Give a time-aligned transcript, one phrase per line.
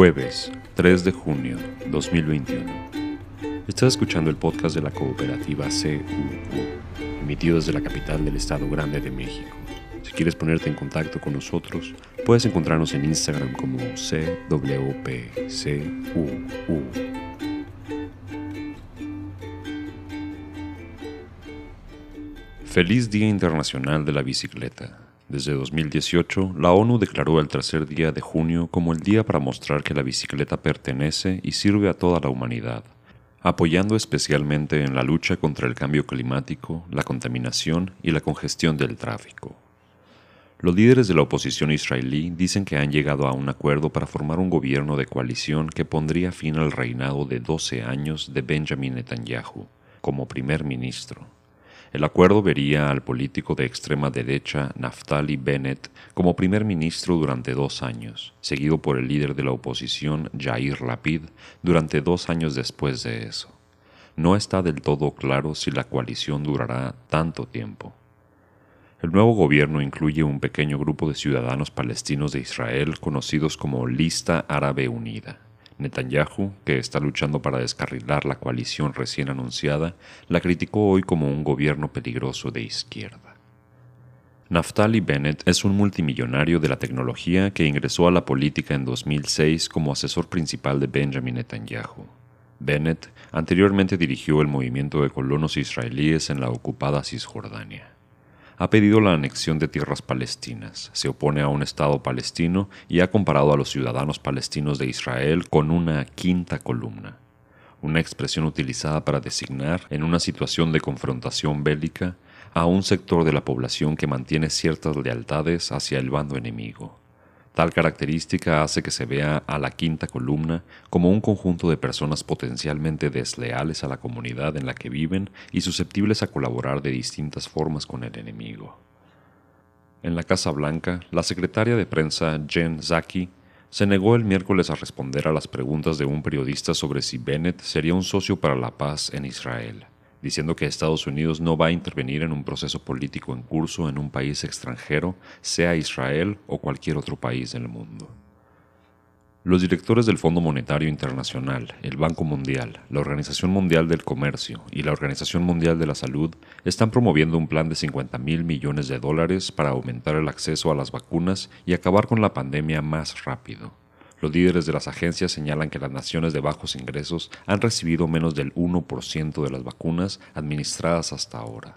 [0.00, 1.58] Jueves 3 de junio
[1.90, 2.72] 2021.
[3.68, 8.98] Estás escuchando el podcast de la cooperativa CUU, emitido desde la capital del Estado Grande
[8.98, 9.54] de México.
[10.02, 14.70] Si quieres ponerte en contacto con nosotros, puedes encontrarnos en Instagram como CWPCUU.
[22.64, 25.09] Feliz Día Internacional de la Bicicleta.
[25.30, 29.84] Desde 2018, la ONU declaró el tercer día de junio como el día para mostrar
[29.84, 32.82] que la bicicleta pertenece y sirve a toda la humanidad,
[33.40, 38.96] apoyando especialmente en la lucha contra el cambio climático, la contaminación y la congestión del
[38.96, 39.54] tráfico.
[40.58, 44.40] Los líderes de la oposición israelí dicen que han llegado a un acuerdo para formar
[44.40, 49.68] un gobierno de coalición que pondría fin al reinado de 12 años de Benjamin Netanyahu
[50.00, 51.24] como primer ministro.
[51.92, 57.82] El acuerdo vería al político de extrema derecha Naftali Bennett como primer ministro durante dos
[57.82, 61.22] años, seguido por el líder de la oposición Jair Lapid
[61.62, 63.50] durante dos años después de eso.
[64.14, 67.92] No está del todo claro si la coalición durará tanto tiempo.
[69.02, 74.44] El nuevo gobierno incluye un pequeño grupo de ciudadanos palestinos de Israel conocidos como Lista
[74.46, 75.40] Árabe Unida
[75.80, 79.96] Netanyahu, que está luchando para descarrilar la coalición recién anunciada,
[80.28, 83.34] la criticó hoy como un gobierno peligroso de izquierda.
[84.48, 89.68] Naftali Bennett es un multimillonario de la tecnología que ingresó a la política en 2006
[89.68, 92.06] como asesor principal de Benjamin Netanyahu.
[92.58, 97.99] Bennett anteriormente dirigió el movimiento de colonos israelíes en la ocupada Cisjordania
[98.60, 103.10] ha pedido la anexión de tierras palestinas, se opone a un Estado palestino y ha
[103.10, 107.16] comparado a los ciudadanos palestinos de Israel con una quinta columna,
[107.80, 112.16] una expresión utilizada para designar, en una situación de confrontación bélica,
[112.52, 116.99] a un sector de la población que mantiene ciertas lealtades hacia el bando enemigo.
[117.54, 122.22] Tal característica hace que se vea a la quinta columna como un conjunto de personas
[122.22, 127.48] potencialmente desleales a la comunidad en la que viven y susceptibles a colaborar de distintas
[127.48, 128.78] formas con el enemigo.
[130.02, 133.28] En la Casa Blanca, la secretaria de prensa Jen Psaki
[133.68, 137.60] se negó el miércoles a responder a las preguntas de un periodista sobre si Bennett
[137.60, 139.89] sería un socio para la paz en Israel
[140.22, 143.98] diciendo que Estados Unidos no va a intervenir en un proceso político en curso en
[143.98, 148.08] un país extranjero, sea Israel o cualquier otro país del mundo.
[149.42, 154.82] Los directores del Fondo Monetario Internacional, el Banco Mundial, la Organización Mundial del Comercio y
[154.82, 156.34] la Organización Mundial de la Salud
[156.66, 160.74] están promoviendo un plan de 50 mil millones de dólares para aumentar el acceso a
[160.74, 163.72] las vacunas y acabar con la pandemia más rápido.
[164.20, 168.34] Los líderes de las agencias señalan que las naciones de bajos ingresos han recibido menos
[168.34, 171.76] del 1% de las vacunas administradas hasta ahora.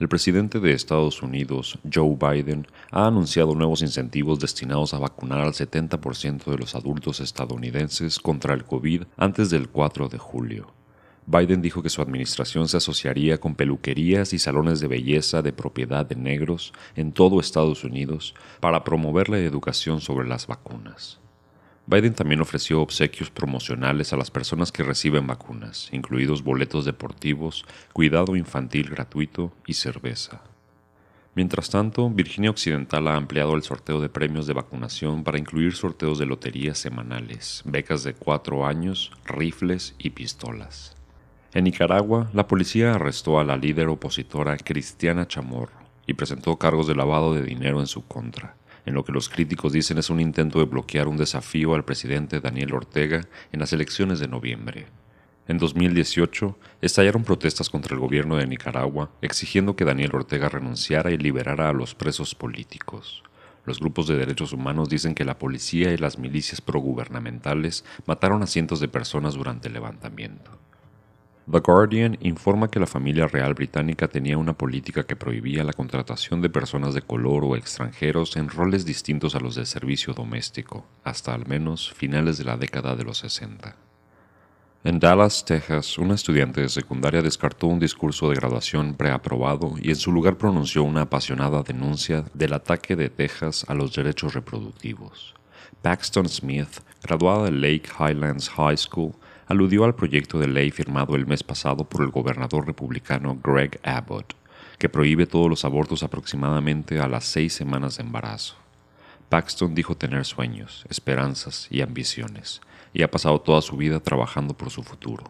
[0.00, 5.52] El presidente de Estados Unidos, Joe Biden, ha anunciado nuevos incentivos destinados a vacunar al
[5.52, 10.74] 70% de los adultos estadounidenses contra el COVID antes del 4 de julio.
[11.26, 16.04] Biden dijo que su administración se asociaría con peluquerías y salones de belleza de propiedad
[16.04, 21.20] de negros en todo Estados Unidos para promover la educación sobre las vacunas.
[21.86, 28.36] Biden también ofreció obsequios promocionales a las personas que reciben vacunas, incluidos boletos deportivos, cuidado
[28.36, 30.40] infantil gratuito y cerveza.
[31.34, 36.18] Mientras tanto, Virginia Occidental ha ampliado el sorteo de premios de vacunación para incluir sorteos
[36.18, 40.96] de loterías semanales, becas de cuatro años, rifles y pistolas.
[41.52, 46.94] En Nicaragua, la policía arrestó a la líder opositora Cristiana Chamorro y presentó cargos de
[46.94, 48.56] lavado de dinero en su contra
[48.86, 52.40] en lo que los críticos dicen es un intento de bloquear un desafío al presidente
[52.40, 54.86] Daniel Ortega en las elecciones de noviembre.
[55.46, 61.18] En 2018, estallaron protestas contra el gobierno de Nicaragua exigiendo que Daniel Ortega renunciara y
[61.18, 63.22] liberara a los presos políticos.
[63.66, 68.46] Los grupos de derechos humanos dicen que la policía y las milicias progubernamentales mataron a
[68.46, 70.50] cientos de personas durante el levantamiento.
[71.50, 76.40] The Guardian informa que la familia real británica tenía una política que prohibía la contratación
[76.40, 81.34] de personas de color o extranjeros en roles distintos a los de servicio doméstico, hasta
[81.34, 83.76] al menos finales de la década de los 60.
[84.84, 89.96] En Dallas, Texas, una estudiante de secundaria descartó un discurso de graduación preaprobado y en
[89.96, 95.34] su lugar pronunció una apasionada denuncia del ataque de Texas a los derechos reproductivos.
[95.82, 99.14] Paxton Smith, graduada de Lake Highlands High School,
[99.46, 104.34] aludió al proyecto de ley firmado el mes pasado por el gobernador republicano Greg Abbott,
[104.78, 108.56] que prohíbe todos los abortos aproximadamente a las seis semanas de embarazo.
[109.28, 112.60] Paxton dijo tener sueños, esperanzas y ambiciones,
[112.92, 115.24] y ha pasado toda su vida trabajando por su futuro.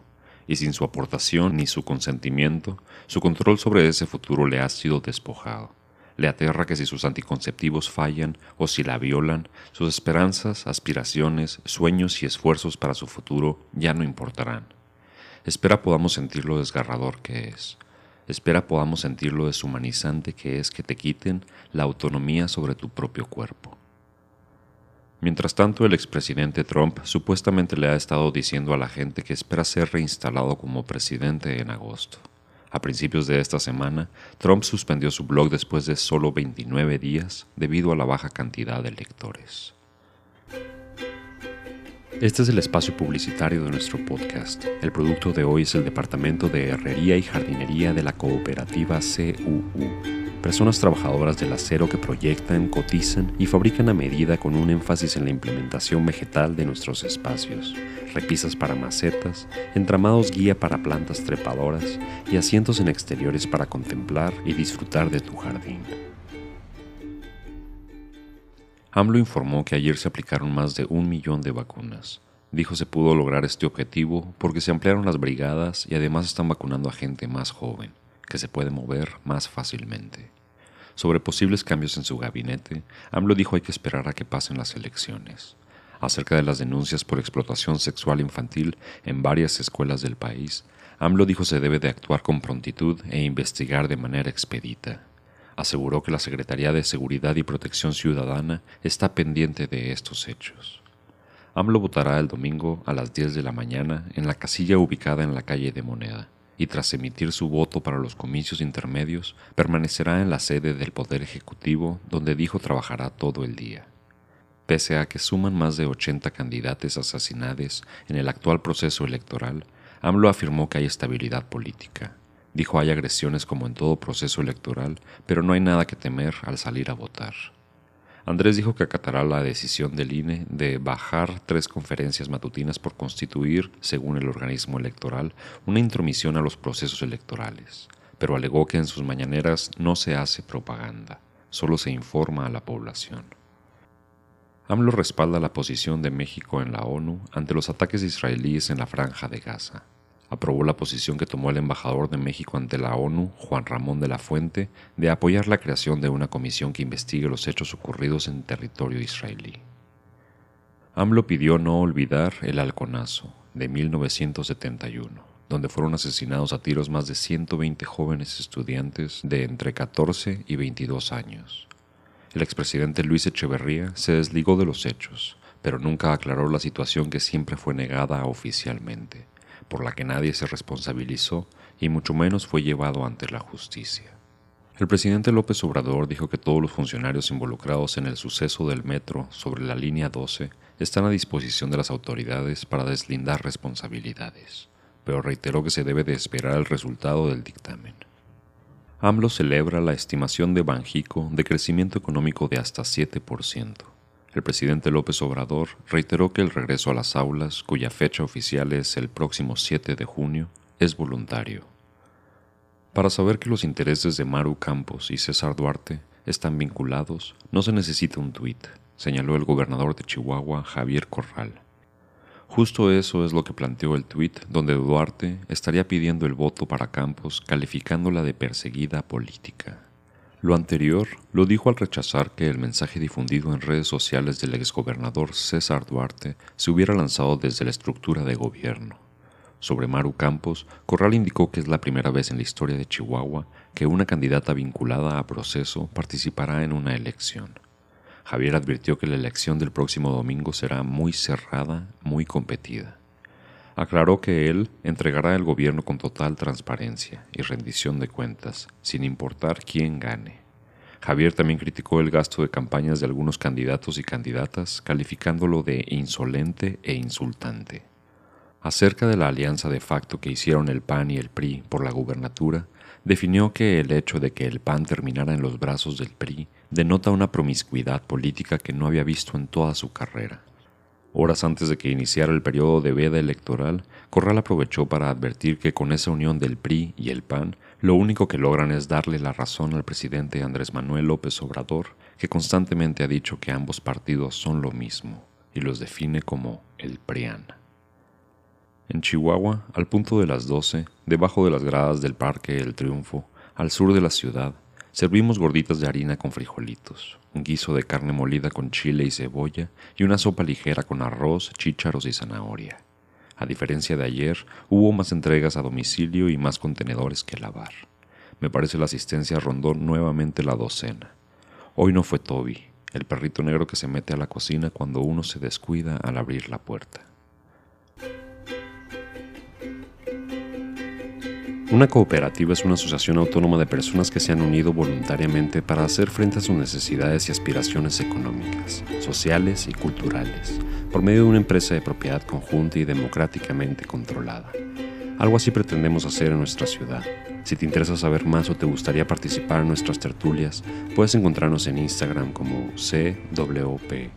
[0.47, 2.77] Y sin su aportación ni su consentimiento,
[3.07, 5.71] su control sobre ese futuro le ha sido despojado.
[6.17, 12.23] Le aterra que si sus anticonceptivos fallan o si la violan, sus esperanzas, aspiraciones, sueños
[12.23, 14.67] y esfuerzos para su futuro ya no importarán.
[15.45, 17.77] Espera podamos sentir lo desgarrador que es.
[18.29, 23.27] Espera podamos sentir lo deshumanizante que es que te quiten la autonomía sobre tu propio
[23.27, 23.77] cuerpo.
[25.21, 29.65] Mientras tanto, el expresidente Trump supuestamente le ha estado diciendo a la gente que espera
[29.65, 32.19] ser reinstalado como presidente en agosto.
[32.75, 37.93] A principios de esta semana, Trump suspendió su blog después de solo 29 días debido
[37.93, 39.75] a la baja cantidad de lectores.
[42.21, 44.65] Este es el espacio publicitario de nuestro podcast.
[44.83, 50.24] El producto de hoy es el Departamento de Herrería y Jardinería de la Cooperativa CUU
[50.45, 55.25] personas trabajadoras del acero que proyectan, cotizan y fabrican a medida con un énfasis en
[55.25, 57.75] la implementación vegetal de nuestros espacios,
[58.13, 61.99] repisas para macetas, entramados guía para plantas trepadoras
[62.31, 65.81] y asientos en exteriores para contemplar y disfrutar de tu jardín.
[68.93, 72.21] AMLO informó que ayer se aplicaron más de un millón de vacunas.
[72.53, 76.91] Dijo se pudo lograr este objetivo porque se ampliaron las brigadas y además están vacunando
[76.91, 77.93] a gente más joven,
[78.35, 80.29] que se puede mover más fácilmente
[80.97, 82.83] sobre posibles cambios en su gabinete,
[83.13, 85.55] AMLO dijo hay que esperar a que pasen las elecciones.
[86.01, 90.65] Acerca de las denuncias por explotación sexual infantil en varias escuelas del país,
[90.99, 95.05] AMLO dijo se debe de actuar con prontitud e investigar de manera expedita.
[95.55, 100.83] Aseguró que la Secretaría de Seguridad y Protección Ciudadana está pendiente de estos hechos.
[101.55, 105.37] AMLO votará el domingo a las 10 de la mañana en la casilla ubicada en
[105.37, 106.27] la calle de Moneda
[106.59, 111.23] y tras emitir su voto para los comicios intermedios, permanecerá en la sede del Poder
[111.23, 113.87] Ejecutivo, donde dijo trabajará todo el día.
[114.67, 119.65] Pese a que suman más de 80 candidatos asesinados en el actual proceso electoral,
[120.01, 122.17] AMLO afirmó que hay estabilidad política.
[122.55, 126.57] Dijo hay agresiones como en todo proceso electoral, pero no hay nada que temer al
[126.57, 127.35] salir a votar.
[128.27, 133.71] Andrés dijo que acatará la decisión del INE de bajar tres conferencias matutinas por constituir,
[133.81, 135.35] según el organismo electoral,
[135.67, 137.89] una intromisión a los procesos electorales,
[138.19, 142.65] pero alegó que en sus mañaneras no se hace propaganda, solo se informa a la
[142.65, 143.25] población.
[144.69, 148.87] AMLO respalda la posición de México en la ONU ante los ataques israelíes en la
[148.87, 149.85] franja de Gaza
[150.35, 154.09] aprobó la posición que tomó el embajador de México ante la ONU, Juan Ramón de
[154.09, 158.43] la Fuente, de apoyar la creación de una comisión que investigue los hechos ocurridos en
[158.43, 159.55] territorio israelí.
[160.95, 165.11] AMLO pidió no olvidar el halconazo de 1971,
[165.49, 171.13] donde fueron asesinados a tiros más de 120 jóvenes estudiantes de entre 14 y 22
[171.13, 171.67] años.
[172.33, 177.21] El expresidente Luis Echeverría se desligó de los hechos, pero nunca aclaró la situación que
[177.21, 179.27] siempre fue negada oficialmente
[179.69, 181.47] por la que nadie se responsabilizó
[181.81, 184.15] y mucho menos fue llevado ante la justicia.
[184.79, 189.29] El presidente López Obrador dijo que todos los funcionarios involucrados en el suceso del metro
[189.31, 190.51] sobre la línea 12
[190.81, 194.69] están a disposición de las autoridades para deslindar responsabilidades,
[195.05, 197.95] pero reiteró que se debe de esperar el resultado del dictamen.
[199.01, 203.94] AMLO celebra la estimación de Banjico de crecimiento económico de hasta 7%.
[204.35, 208.97] El presidente López Obrador reiteró que el regreso a las aulas, cuya fecha oficial es
[208.97, 210.49] el próximo 7 de junio,
[210.81, 211.65] es voluntario.
[212.93, 217.71] Para saber que los intereses de Maru Campos y César Duarte están vinculados, no se
[217.71, 218.67] necesita un tuit,
[218.97, 221.61] señaló el gobernador de Chihuahua, Javier Corral.
[222.49, 226.91] Justo eso es lo que planteó el tuit donde Duarte estaría pidiendo el voto para
[226.91, 229.84] Campos calificándola de perseguida política.
[230.45, 235.35] Lo anterior lo dijo al rechazar que el mensaje difundido en redes sociales del exgobernador
[235.35, 238.99] César Duarte se hubiera lanzado desde la estructura de gobierno.
[239.59, 243.47] Sobre Maru Campos, Corral indicó que es la primera vez en la historia de Chihuahua
[243.73, 247.59] que una candidata vinculada a proceso participará en una elección.
[248.25, 252.99] Javier advirtió que la elección del próximo domingo será muy cerrada, muy competida.
[253.77, 259.59] Aclaró que él entregará el gobierno con total transparencia y rendición de cuentas, sin importar
[259.65, 260.39] quién gane.
[261.01, 266.79] Javier también criticó el gasto de campañas de algunos candidatos y candidatas, calificándolo de insolente
[266.83, 267.83] e insultante.
[268.63, 271.91] Acerca de la alianza de facto que hicieron el PAN y el PRI por la
[271.91, 272.67] gubernatura,
[273.05, 277.11] definió que el hecho de que el PAN terminara en los brazos del PRI denota
[277.11, 280.41] una promiscuidad política que no había visto en toda su carrera.
[281.17, 285.73] Horas antes de que iniciara el periodo de veda electoral, Corral aprovechó para advertir que
[285.73, 289.33] con esa unión del PRI y el PAN, lo único que logran es darle la
[289.33, 294.61] razón al presidente Andrés Manuel López Obrador, que constantemente ha dicho que ambos partidos son
[294.61, 297.47] lo mismo y los define como el PRIAN.
[298.89, 303.25] En Chihuahua, al punto de las 12, debajo de las gradas del Parque El Triunfo,
[303.55, 304.55] al sur de la ciudad,
[304.95, 309.69] Servimos gorditas de harina con frijolitos, un guiso de carne molida con chile y cebolla
[309.97, 312.79] y una sopa ligera con arroz, chícharos y zanahoria.
[313.35, 317.73] A diferencia de ayer, hubo más entregas a domicilio y más contenedores que lavar.
[318.39, 321.11] Me parece la asistencia rondó nuevamente la docena.
[321.75, 325.25] Hoy no fue Toby, el perrito negro que se mete a la cocina cuando uno
[325.25, 327.01] se descuida al abrir la puerta.
[331.75, 336.09] Una cooperativa es una asociación autónoma de personas que se han unido voluntariamente para hacer
[336.09, 340.61] frente a sus necesidades y aspiraciones económicas, sociales y culturales,
[340.93, 344.53] por medio de una empresa de propiedad conjunta y democráticamente controlada.
[345.19, 347.03] Algo así pretendemos hacer en nuestra ciudad.
[347.43, 350.63] Si te interesa saber más o te gustaría participar en nuestras tertulias,
[350.95, 354.15] puedes encontrarnos en Instagram como CWPCU.